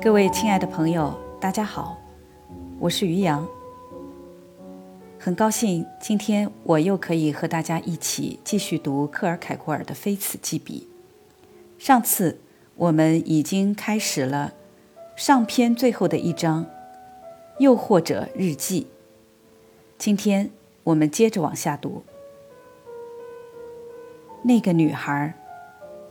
[0.00, 1.98] 各位亲爱的朋友，大家好，
[2.78, 3.44] 我是于洋。
[5.18, 10.86] 很高兴今天我又可以和大家一起继续读克尔凯郭尔的《非此即彼》。
[11.84, 12.38] 上次
[12.76, 14.54] 我们已经开始了
[15.16, 16.64] 上篇最后的一章
[17.58, 18.86] “又或者日记”。
[19.98, 20.48] 今天
[20.84, 22.04] 我们接着往下读。
[24.44, 25.34] 那个女孩，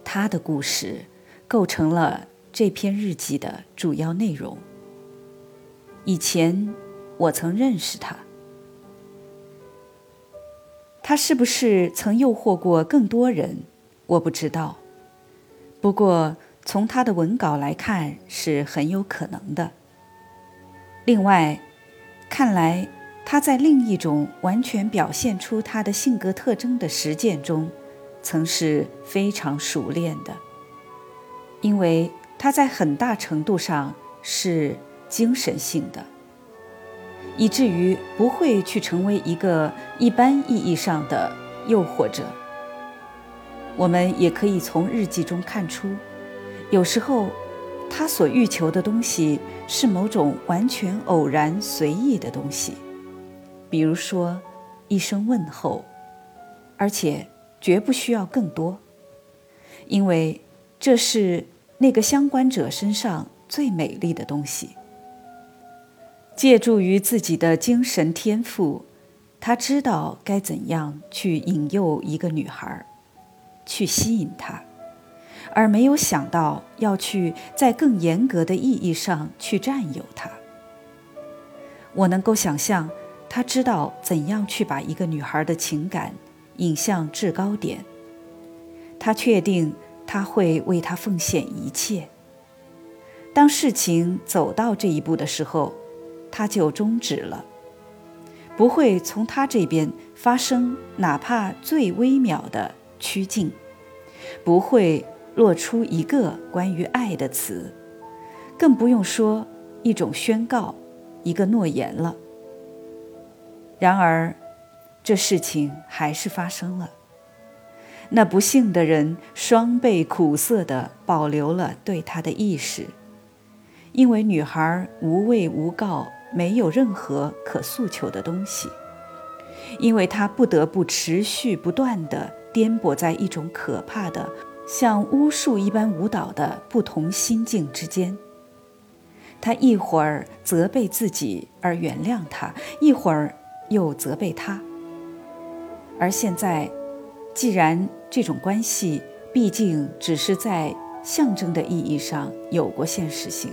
[0.04, 1.06] 她的故事
[1.48, 4.58] 构成了这篇日记的主要内容。
[6.06, 6.74] 以前
[7.18, 8.18] 我曾认识他，
[11.04, 13.64] 他是不是曾诱惑过更多人，
[14.06, 14.78] 我不知道。
[15.80, 19.72] 不过从他的文稿来看，是很有可能的。
[21.06, 21.60] 另外，
[22.30, 22.88] 看来
[23.26, 27.70] 他在另一种完全表现出他的性格特征的实践中。
[28.24, 30.36] 曾是非常熟练的，
[31.62, 34.76] 因为他在很大程度上是
[35.08, 36.06] 精神性的，
[37.38, 41.32] 以至于不会去成为一个一般意义上的
[41.68, 42.24] 诱惑者。
[43.76, 45.88] 我们也可以从日记中看出，
[46.70, 47.30] 有时候
[47.90, 52.74] 他所欲求的东西是某种完全偶然随意的东西，
[53.70, 54.40] 比如说
[54.88, 55.84] 一声问候，
[56.78, 57.28] 而且。
[57.60, 58.78] 绝不需要更多，
[59.88, 60.40] 因为
[60.80, 61.44] 这是
[61.78, 64.72] 那个相关者身上最美丽的东西。
[66.36, 68.86] 借助于自己的精神天赋，
[69.40, 72.86] 他知道该怎样去引诱一个女孩，
[73.66, 74.64] 去吸引她，
[75.54, 80.30] 而没有想到要去在更严格的意义上去占有她。
[81.94, 82.90] 我能够想象，
[83.28, 86.14] 他知道怎样去把一个女孩的情感。
[86.58, 87.86] 引向制高点。
[89.00, 89.72] 他确定
[90.08, 92.08] 他会为他奉献一切。
[93.34, 95.76] 当事情走到这一步的时候，
[96.32, 97.46] 他就终止了，
[98.56, 103.52] 不会从他这边发生哪怕最微渺的趋近，
[104.44, 105.06] 不会
[105.36, 107.72] 落出一个关于爱的词，
[108.58, 109.46] 更不用说
[109.84, 110.74] 一种宣告、
[111.22, 112.16] 一个诺言了。
[113.78, 114.34] 然而。
[115.04, 116.90] 这事情还是发生了。
[118.10, 122.86] 那不幸的人双倍苦涩地保留了对他的意识，
[123.92, 128.70] 因为女孩无畏无告，没有任何可诉求的东西，
[129.80, 134.30] 因为她不得不持续不断地颠簸在一种可怕的、
[134.68, 138.18] 像巫术一般舞蹈的不同心境之间。
[139.42, 143.36] 她一会儿责备自己而原谅他，一会儿
[143.70, 144.62] 又责备他。
[146.00, 146.70] 而现在，
[147.38, 149.00] 既然这种关系
[149.32, 153.52] 毕竟只是在象征的意义上有过现实性，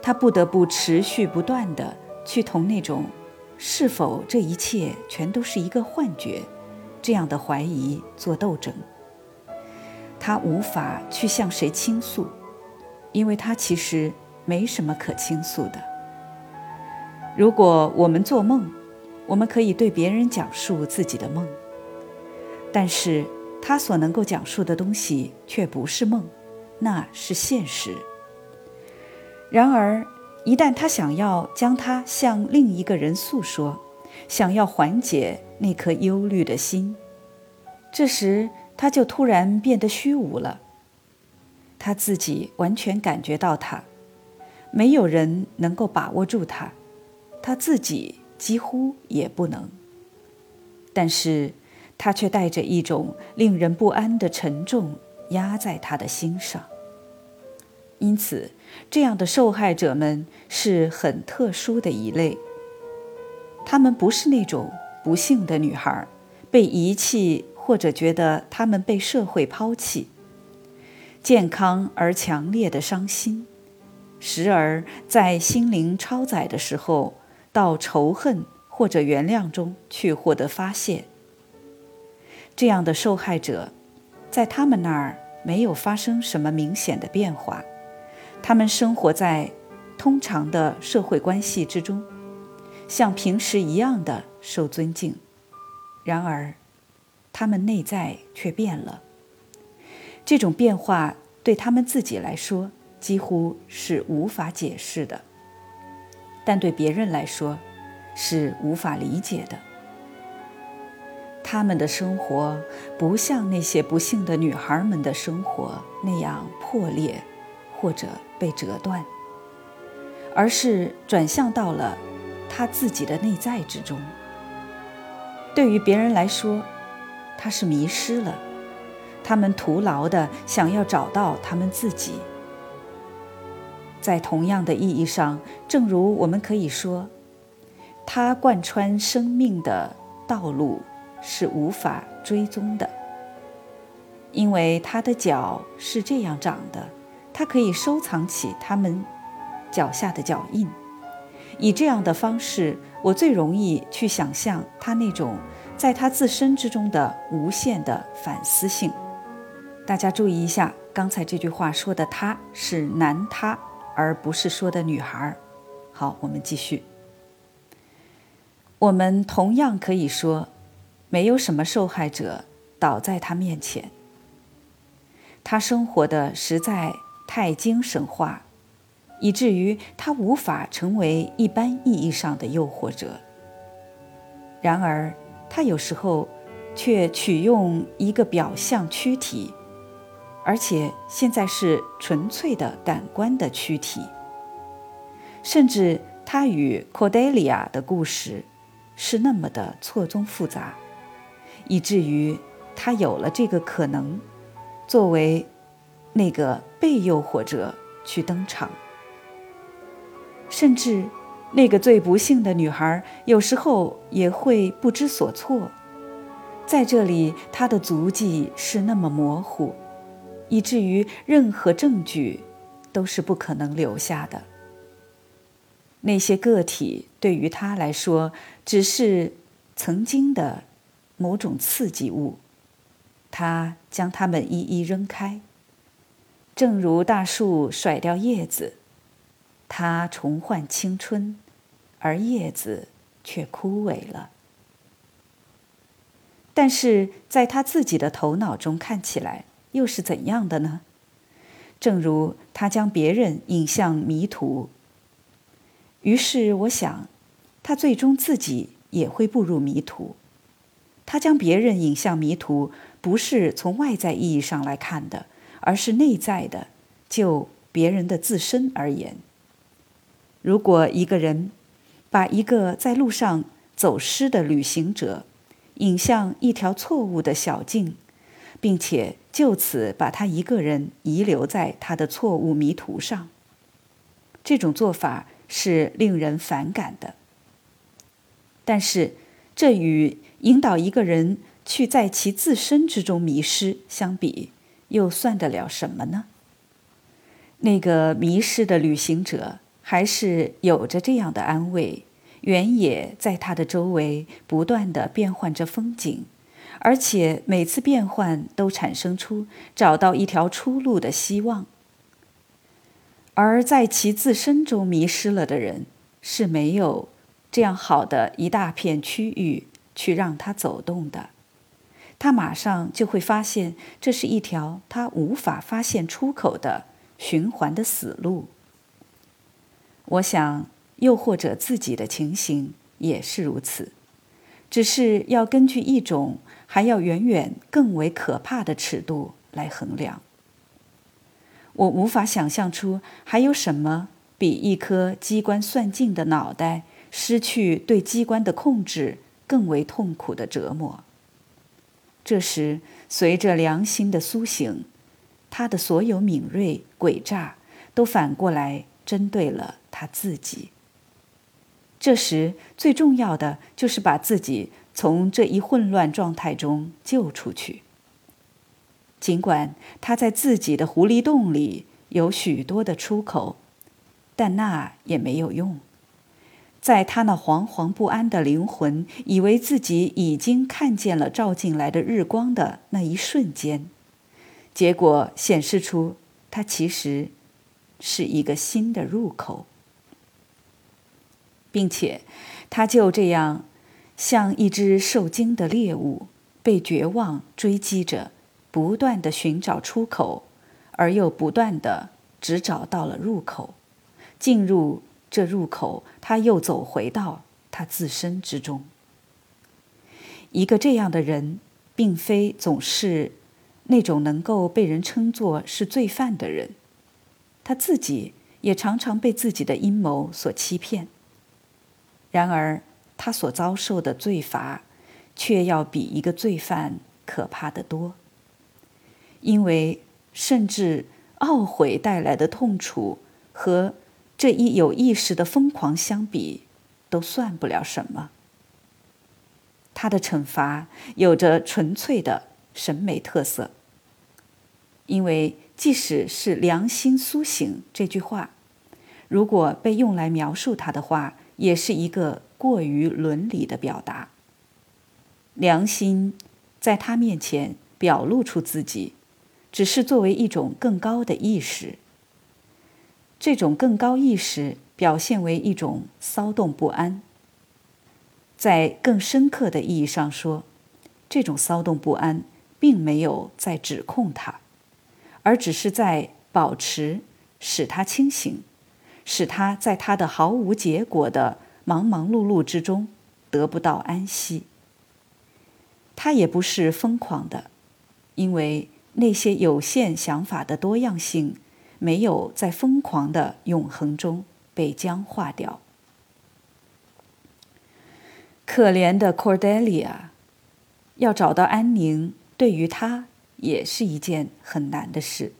[0.00, 1.92] 他不得不持续不断地
[2.24, 3.04] 去同那种
[3.58, 6.40] 是否这一切全都是一个幻觉
[7.02, 8.72] 这样的怀疑做斗争。
[10.20, 12.28] 他无法去向谁倾诉，
[13.10, 14.12] 因为他其实
[14.44, 15.82] 没什么可倾诉的。
[17.36, 18.70] 如果我们做梦，
[19.26, 21.44] 我们可以对别人讲述自己的梦。
[22.72, 23.24] 但是
[23.60, 26.24] 他所能够讲述的东西却不是梦，
[26.78, 27.94] 那是现实。
[29.50, 30.06] 然而，
[30.44, 33.78] 一旦他想要将它向另一个人诉说，
[34.28, 36.94] 想要缓解那颗忧虑的心，
[37.92, 40.60] 这时他就突然变得虚无了。
[41.78, 43.82] 他自己完全感觉到他，
[44.70, 46.72] 没有人能够把握住他，
[47.42, 49.68] 他自己几乎也不能。
[50.92, 51.52] 但是。
[52.02, 54.94] 他却带着一种令人不安的沉重
[55.28, 56.64] 压在他的心上。
[57.98, 58.52] 因此，
[58.90, 62.38] 这样的受害者们是很特殊的一类。
[63.66, 64.72] 他们不是那种
[65.04, 66.08] 不幸的女孩，
[66.50, 70.08] 被遗弃或者觉得他们被社会抛弃。
[71.22, 73.46] 健康而强烈的伤心，
[74.18, 77.12] 时而在心灵超载的时候，
[77.52, 81.04] 到仇恨或者原谅中去获得发泄。
[82.60, 83.72] 这样的受害者，
[84.30, 87.64] 在他们那儿没有发生什么明显的变化，
[88.42, 89.50] 他们生活在
[89.96, 92.04] 通常的社会关系之中，
[92.86, 95.16] 像平时一样的受尊敬。
[96.04, 96.52] 然而，
[97.32, 99.00] 他们内在却变了。
[100.26, 102.70] 这种变化对他们自己来说
[103.00, 105.18] 几乎是无法解释的，
[106.44, 107.58] 但对别人来说
[108.14, 109.58] 是无法理解的。
[111.50, 112.56] 他们的生活
[112.96, 117.20] 不像那些不幸的女孩们的生活那样破裂，
[117.76, 118.06] 或者
[118.38, 119.04] 被折断。
[120.32, 121.98] 而是转向到了
[122.48, 124.00] 他自己的内在之中。
[125.52, 126.62] 对于别人来说，
[127.36, 128.32] 他是迷失了，
[129.24, 132.12] 他们徒劳的想要找到他们自己。
[134.00, 137.08] 在同样的意义上，正如我们可以说，
[138.06, 139.96] 他贯穿生命的
[140.28, 140.80] 道路
[141.22, 142.88] 是无法追踪的，
[144.32, 146.88] 因为他的脚是这样长的，
[147.32, 149.04] 他可以收藏起他们
[149.70, 150.68] 脚下的脚印。
[151.58, 155.36] 以这样的方式，我最容易去想象他那种
[155.76, 158.92] 在他自身之中的无限的反思性。
[159.86, 163.58] 大家注意一下，刚才这句话说的“他”是男他。
[163.96, 165.36] 而不是说的女孩。
[165.92, 166.82] 好，我们继续。
[168.78, 170.48] 我们同样可以说，
[171.10, 172.46] 没有什么受害者
[172.78, 173.90] 倒在他面前。
[175.44, 176.94] 他生活的实在
[177.28, 178.42] 太精神化，
[179.20, 183.20] 以至于他无法成为一般意义上的诱惑者。
[184.62, 185.12] 然而，
[185.48, 186.26] 他有时候
[186.74, 189.52] 却取用一个表象躯体。
[190.42, 194.00] 而且现在是纯粹的感官的躯体，
[195.42, 198.42] 甚至他与 Cordelia 的故事
[198.96, 200.74] 是那么的错综复杂，
[201.70, 202.36] 以至于
[202.74, 204.18] 他有了这个可能，
[204.88, 205.46] 作为
[206.12, 207.72] 那个被诱惑者
[208.04, 208.68] 去登场。
[210.48, 211.04] 甚至
[211.52, 215.70] 那个最不幸的女孩有时候也会不知所措，
[216.66, 219.72] 在这里她的足迹是那么模糊。
[220.48, 222.40] 以至于任何证据
[222.90, 224.42] 都是不可能留下的。
[226.00, 228.32] 那些个体对于他来说
[228.64, 229.34] 只是
[229.76, 230.64] 曾经的
[231.20, 232.38] 某种刺激物，
[233.30, 235.42] 他将它们一一扔开，
[236.56, 238.72] 正如大树甩掉叶子，
[239.68, 241.38] 它重焕青春，
[241.98, 242.88] 而叶子
[243.22, 244.30] 却枯萎了。
[246.54, 249.44] 但是在他自己的头脑中看起来。
[249.72, 250.80] 又是怎样的呢？
[251.78, 254.68] 正如他将别人引向迷途，
[256.02, 257.06] 于是我想，
[257.62, 260.16] 他最终自己也会步入迷途。
[261.10, 262.70] 他将别人引向迷途，
[263.00, 265.26] 不是从外在意义上来看的，
[265.58, 266.68] 而是内在的，
[267.08, 269.16] 就别人的自身而言。
[270.40, 271.50] 如果一个人
[272.10, 273.42] 把一个在路上
[273.74, 275.24] 走失的旅行者
[275.78, 277.96] 引向一条错误的小径，
[278.60, 283.28] 并且就此把他一个人遗留在他的错误迷途上。
[284.44, 287.14] 这种做法是令人反感的。
[288.64, 289.14] 但是，
[289.60, 291.36] 这与引导一个人
[291.66, 294.52] 去在其自身之中迷失相比，
[294.88, 296.24] 又算得了什么呢？
[297.58, 302.04] 那个迷失的旅行者还是有着这样的安慰：
[302.40, 306.24] 原野在他的周围不断的变换着风景。
[306.78, 309.46] 而且每次变换都产生出
[309.76, 311.66] 找到一条出路的希望，
[313.34, 315.84] 而在其自身中迷失了的人
[316.22, 317.10] 是没有
[317.50, 321.30] 这样好的一大片区域去让他走动的，
[322.18, 326.84] 他马上就会发现这是一条他无法发现出口的
[327.18, 328.48] 循环的死路。
[330.04, 330.66] 我想，
[330.96, 333.92] 又或者自己的情形也是如此，
[334.70, 336.38] 只是要根据一种。
[336.72, 340.22] 还要远远更为可怕的尺度来衡量。
[341.72, 351.02] 我无法想象出还有什么比一颗机关算尽的脑袋失去对机关的控制更为痛苦的折磨。
[352.24, 354.84] 这时，随着良心的苏醒，
[355.50, 357.56] 他的所有敏锐诡诈
[357.94, 360.70] 都反过来针对了他自己。
[361.98, 364.70] 这时，最重要的就是把自己。
[364.92, 367.82] 从这一混乱状态中救出去。
[369.20, 373.56] 尽管他在自己的狐狸洞里有许多的出口，
[374.34, 375.78] 但那也没有用。
[376.80, 383.86] 在他那惶惶不安的灵魂以为自己已经看见了照进来的日光的那一瞬间，
[384.72, 386.16] 结果显示出
[386.50, 387.28] 它其实
[388.00, 389.66] 是一个新的入口，
[391.70, 392.22] 并且
[392.68, 393.64] 他就这样。
[394.16, 396.26] 像一只受惊的猎物，
[396.62, 398.30] 被绝望追击着，
[398.70, 400.42] 不断的寻找出口，
[400.92, 403.72] 而又不断的只找到了入口。
[404.38, 408.82] 进入这入口，他又走回到他自身之中。
[410.50, 411.60] 一个这样的人，
[411.94, 413.30] 并非总是
[413.84, 416.70] 那种能够被人称作是罪犯的人，
[417.62, 421.06] 他自己也常常被自己的阴谋所欺骗。
[422.32, 422.82] 然而，
[423.16, 424.82] 他所遭受的罪罚，
[425.36, 428.14] 却要比一个罪犯可怕得多。
[429.40, 430.00] 因为，
[430.32, 431.06] 甚至
[431.38, 433.18] 懊悔带来的痛楚
[433.52, 433.94] 和
[434.40, 436.62] 这一有意识的疯狂相比，
[437.10, 438.30] 都算不了什么。
[439.92, 443.70] 他的惩罚有着纯粹的审美特色，
[445.04, 448.48] 因为即使是“良心苏醒”这句话，
[449.28, 454.30] 如果被用来描述他的话，也是一个过于伦理的表达。
[455.52, 456.32] 良心
[456.80, 459.12] 在他面前表露出自己，
[459.70, 461.98] 只是作为一种更高的意识。
[463.40, 467.22] 这种更高意识表现为一种骚动不安。
[468.58, 470.62] 在更深刻的意义上说，
[471.30, 472.42] 这种骚动不安
[472.78, 474.60] 并没有在指控他，
[475.42, 477.20] 而只是在保持
[477.58, 478.62] 使他清醒，
[479.24, 483.08] 使他在他的毫无结果的忙忙碌碌之中
[483.50, 484.64] 得不到安息。
[486.14, 487.70] 他也不是疯狂的，
[488.34, 491.56] 因为那些有限想法的多样性
[492.00, 495.78] 没有在疯狂的永恒中被僵化掉。
[498.66, 500.30] 可怜的 Cordelia，
[501.16, 503.26] 要找到安宁，对于他
[503.56, 505.52] 也是一件很难的事。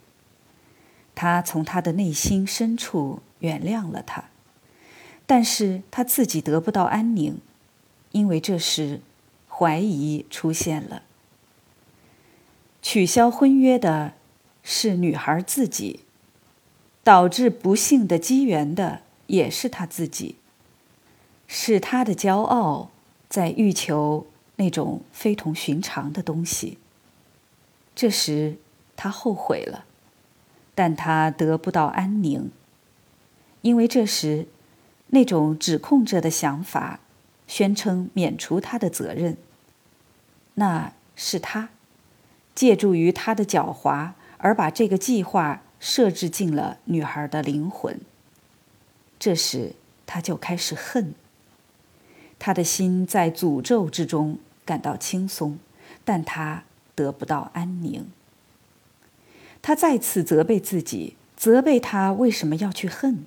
[1.15, 4.25] 他从他的内心深处原谅了他，
[5.27, 7.39] 但是他自己得不到安宁，
[8.13, 9.01] 因为这时
[9.49, 11.03] 怀疑出现了。
[12.81, 14.15] 取消婚约的
[14.63, 16.01] 是女孩自己，
[17.03, 20.37] 导致不幸的机缘的也是他自己，
[21.47, 22.91] 是他的骄傲。
[23.29, 24.27] 在欲求
[24.57, 26.79] 那种非同寻常的东西。
[27.95, 28.57] 这时，
[28.97, 29.85] 他后悔了，
[30.75, 32.51] 但他得不到安宁，
[33.63, 34.49] 因为这时，
[35.11, 36.99] 那种指控者的想法
[37.47, 39.37] 宣称免除他的责任。
[40.55, 41.69] 那是他
[42.53, 47.99] 借助于他的狡猾而把这个计划设置进了女孩的灵魂。
[49.19, 49.73] 这时，
[50.07, 51.15] 他就开始恨。
[52.39, 55.59] 他的心在诅咒之中感到轻松，
[56.05, 56.63] 但他
[56.95, 58.07] 得不到安宁。
[59.61, 63.27] 他再次责备自己，责备他为什么要去恨，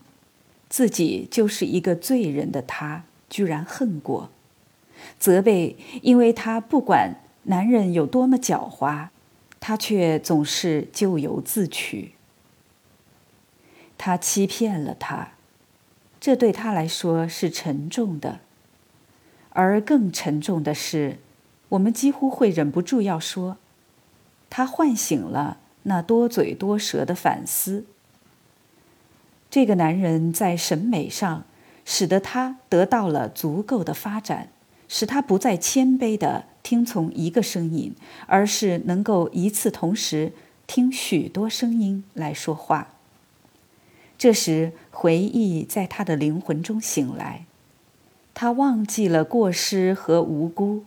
[0.67, 4.31] 自己就是一个罪人的他居然恨过，
[5.19, 9.09] 责备，因为他不管男人有多么狡猾，
[9.59, 12.12] 他却总是咎由自取。
[14.05, 15.29] 他欺骗了他，
[16.19, 18.41] 这对他来说是沉重的。
[19.51, 21.19] 而更沉重的是，
[21.69, 23.55] 我们几乎会忍不住要说，
[24.49, 27.85] 他唤醒了那多嘴多舌的反思。
[29.49, 31.45] 这个男人在审美上，
[31.85, 34.49] 使得他得到了足够的发展，
[34.89, 37.95] 使他不再谦卑的听从一个声音，
[38.27, 40.33] 而是能够一次同时
[40.67, 42.92] 听许多声音来说话。
[44.17, 47.45] 这时，回忆在他的灵魂中醒来。
[48.33, 50.85] 他忘记了过失和无辜，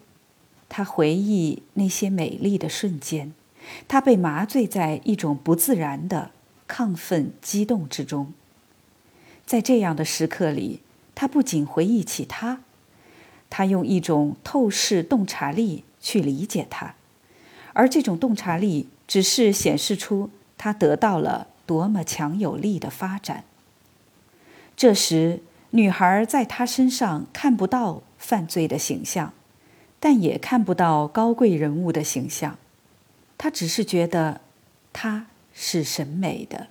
[0.69, 3.33] 他回忆那些美丽的瞬间，
[3.87, 6.31] 他被麻醉在一种不自然的
[6.69, 8.33] 亢奋激动之中。
[9.45, 10.81] 在这样的时刻里，
[11.15, 12.63] 他不仅回忆起他，
[13.49, 16.97] 他用一种透视洞察力去理解他，
[17.75, 23.45] 而这种洞察力只是显示出他得到了多么强有力的发展。
[24.77, 25.43] 这时。
[25.71, 29.35] 女孩在他身上看不到犯罪的形象，
[30.01, 32.57] 但也看不到高贵人物的形象。
[33.37, 34.41] 她只是觉得
[34.93, 36.69] 他是审美的。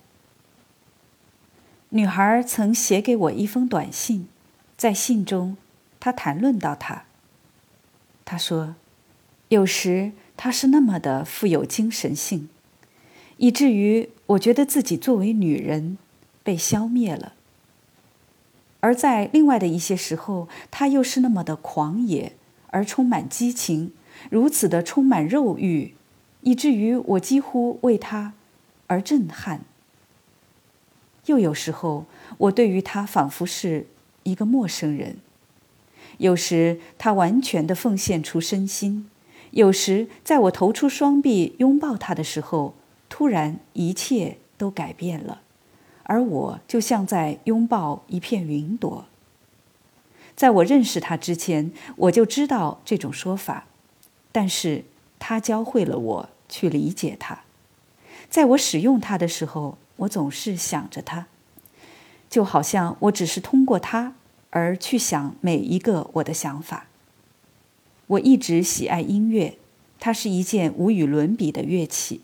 [1.90, 4.26] 女孩曾写给我一封短信，
[4.76, 5.56] 在信中，
[6.00, 7.04] 她谈论到他。
[8.24, 8.74] 她说
[9.48, 12.48] ：“有时他是那么的富有精神性，
[13.36, 15.98] 以至于我觉得自己作为女人
[16.42, 17.34] 被消灭了。”
[18.80, 22.32] 而在另外的一些时候，他又是那么的狂野
[22.68, 23.92] 而充满激情，
[24.30, 25.94] 如此的充满肉欲，
[26.42, 28.34] 以至于我几乎为他
[28.86, 29.62] 而震撼。
[31.24, 32.06] 又有时候，
[32.38, 33.88] 我对于他仿佛是
[34.22, 35.14] 一个陌生人；
[36.18, 39.08] 有时他完全的奉献出身心；
[39.50, 42.74] 有时在我投出双臂拥抱他的时候，
[43.08, 45.42] 突然一切都改变了。
[46.04, 49.06] 而我就像在拥抱一片云朵。
[50.36, 53.66] 在我认识他之前，我就知道这种说法，
[54.30, 54.84] 但是
[55.18, 57.40] 他教会了我去理解他。
[58.28, 61.26] 在我使用它的时候，我总是想着它。
[62.28, 64.14] 就好像我只是通过它
[64.50, 66.88] 而去想每一个我的想法。
[68.08, 69.56] 我一直喜爱音乐，
[69.98, 72.20] 它是一件无与伦比的乐器，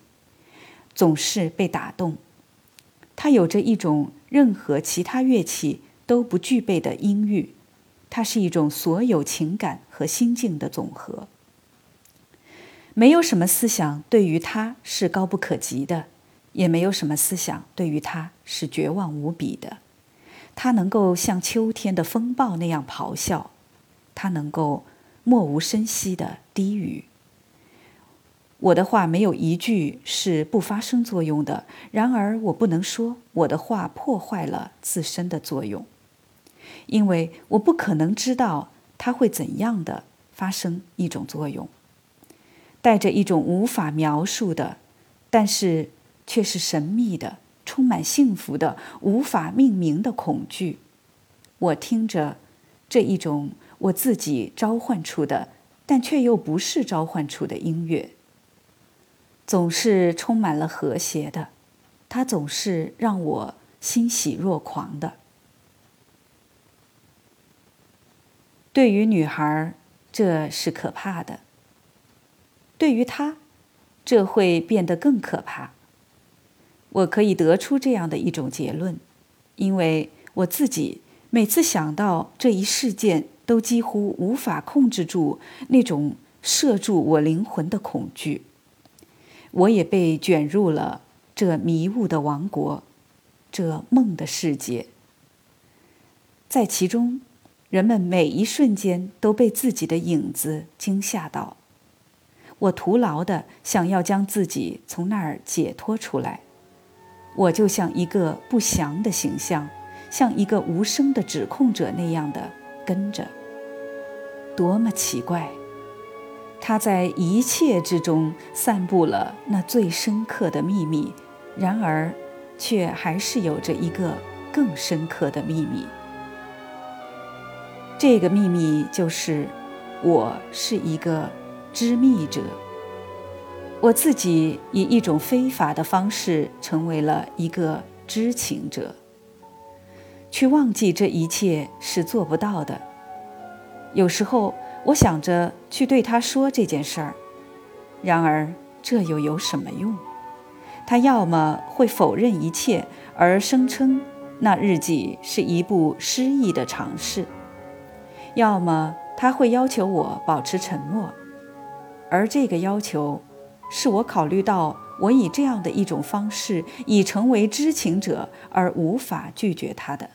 [0.95, 2.17] 总是被打动。
[3.15, 7.55] 它有着一种任何其他乐器都不具备的音域，
[8.11, 11.29] 它是一种所有情感和心境的总和。
[12.95, 16.07] 没有什么思想对于它是高不可及的，
[16.53, 19.79] 也没有什么思想对于它是绝望无比的。
[20.55, 23.51] 它能够像秋天的风暴那样咆哮，
[24.15, 24.85] 它能够
[25.25, 27.05] 默无声息的低语。
[28.63, 35.85] 我的话没有一句是不发生作用的，然而我不能说我的话破坏了自身的作用，
[36.87, 41.69] 因为我不可能知道它会怎样的发生一种作用，
[42.81, 44.77] 带着一种无法描述的，
[45.29, 45.91] 但是
[46.25, 50.79] 却是神秘的、充满幸福的、无法命名的恐惧。
[51.59, 52.37] 我听着
[52.89, 55.49] 这一种我自己召唤出的，
[55.85, 58.11] 但却又不是召唤出的音乐。
[59.53, 61.49] 总是充满了和谐的，
[62.09, 65.13] 它总是让我欣喜若狂的。
[68.73, 69.75] 对于女孩，
[70.11, 71.41] 这是可怕的；
[72.79, 73.37] 对于她，
[74.07, 75.73] 这会变得更可怕。
[76.89, 78.99] 我可以得出这样的一种结论，
[79.57, 88.41] 因为我自己每次想到这一事件，都几乎无法控制住那种摄住我灵魂的恐惧。
[89.53, 91.01] 我也被卷入了
[91.35, 92.83] 这迷雾的王国，
[93.51, 94.87] 这梦的世界。
[96.49, 97.21] 在其中，
[97.71, 101.57] 人们每一瞬间都被自己的影子惊吓到。
[102.59, 106.41] 我徒劳的想要将自己从那儿解脱出来，
[107.35, 109.69] 我就像一个不祥的形象，
[110.11, 112.51] 像一个无声的指控者那样的
[112.87, 113.27] 跟着。
[114.55, 115.49] 多么奇怪！
[116.65, 121.13] 他在一切之中散布了那最深刻的秘密，
[121.59, 122.15] 然而，
[122.57, 124.17] 却还是有着一个
[124.53, 125.85] 更深刻的秘密。
[127.99, 129.49] 这个秘密就是，
[130.05, 131.29] 我是一个
[131.73, 132.41] 知密者。
[133.81, 138.95] 我自己以一种非法的方式成为了一个知情者。
[140.31, 142.81] 去忘记这一切是做不到的。
[143.95, 144.55] 有时候。
[144.85, 147.15] 我想着去对他说这件事儿，
[148.03, 149.97] 然而这又有什么用？
[150.85, 152.85] 他要么会否认一切，
[153.17, 154.01] 而声称
[154.41, 157.23] 那日记是一部失意的尝试；
[158.35, 161.13] 要么他会要求我保持沉默，
[162.11, 163.23] 而这个要求
[163.71, 170.11] 是我考虑到我以这样的一种方式已成为知情者而无法拒绝他的。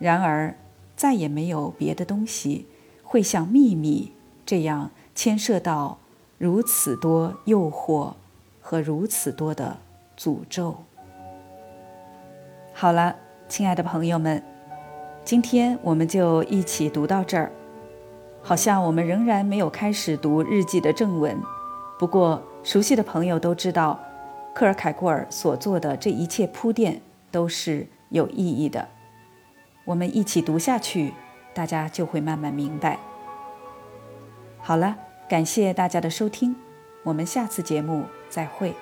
[0.00, 0.56] 然而，
[0.96, 2.66] 再也没有别的东西。
[3.12, 4.10] 会像秘密
[4.46, 5.98] 这样牵涉到
[6.38, 8.14] 如此多诱惑
[8.62, 9.76] 和如此多的
[10.16, 10.76] 诅咒。
[12.72, 13.14] 好了，
[13.50, 14.42] 亲爱的朋友们，
[15.26, 17.52] 今天我们就一起读到这儿。
[18.40, 21.38] 好像我们仍然没有开始读日记的正文，
[21.98, 24.00] 不过熟悉的朋友都知道，
[24.54, 28.88] 克尔凯郭尔所做的这一切铺垫都是有意义的。
[29.84, 31.12] 我们一起读下去。
[31.54, 32.98] 大家就会慢慢明白。
[34.60, 34.96] 好了，
[35.28, 36.54] 感谢大家的收听，
[37.02, 38.74] 我们下次节目再会。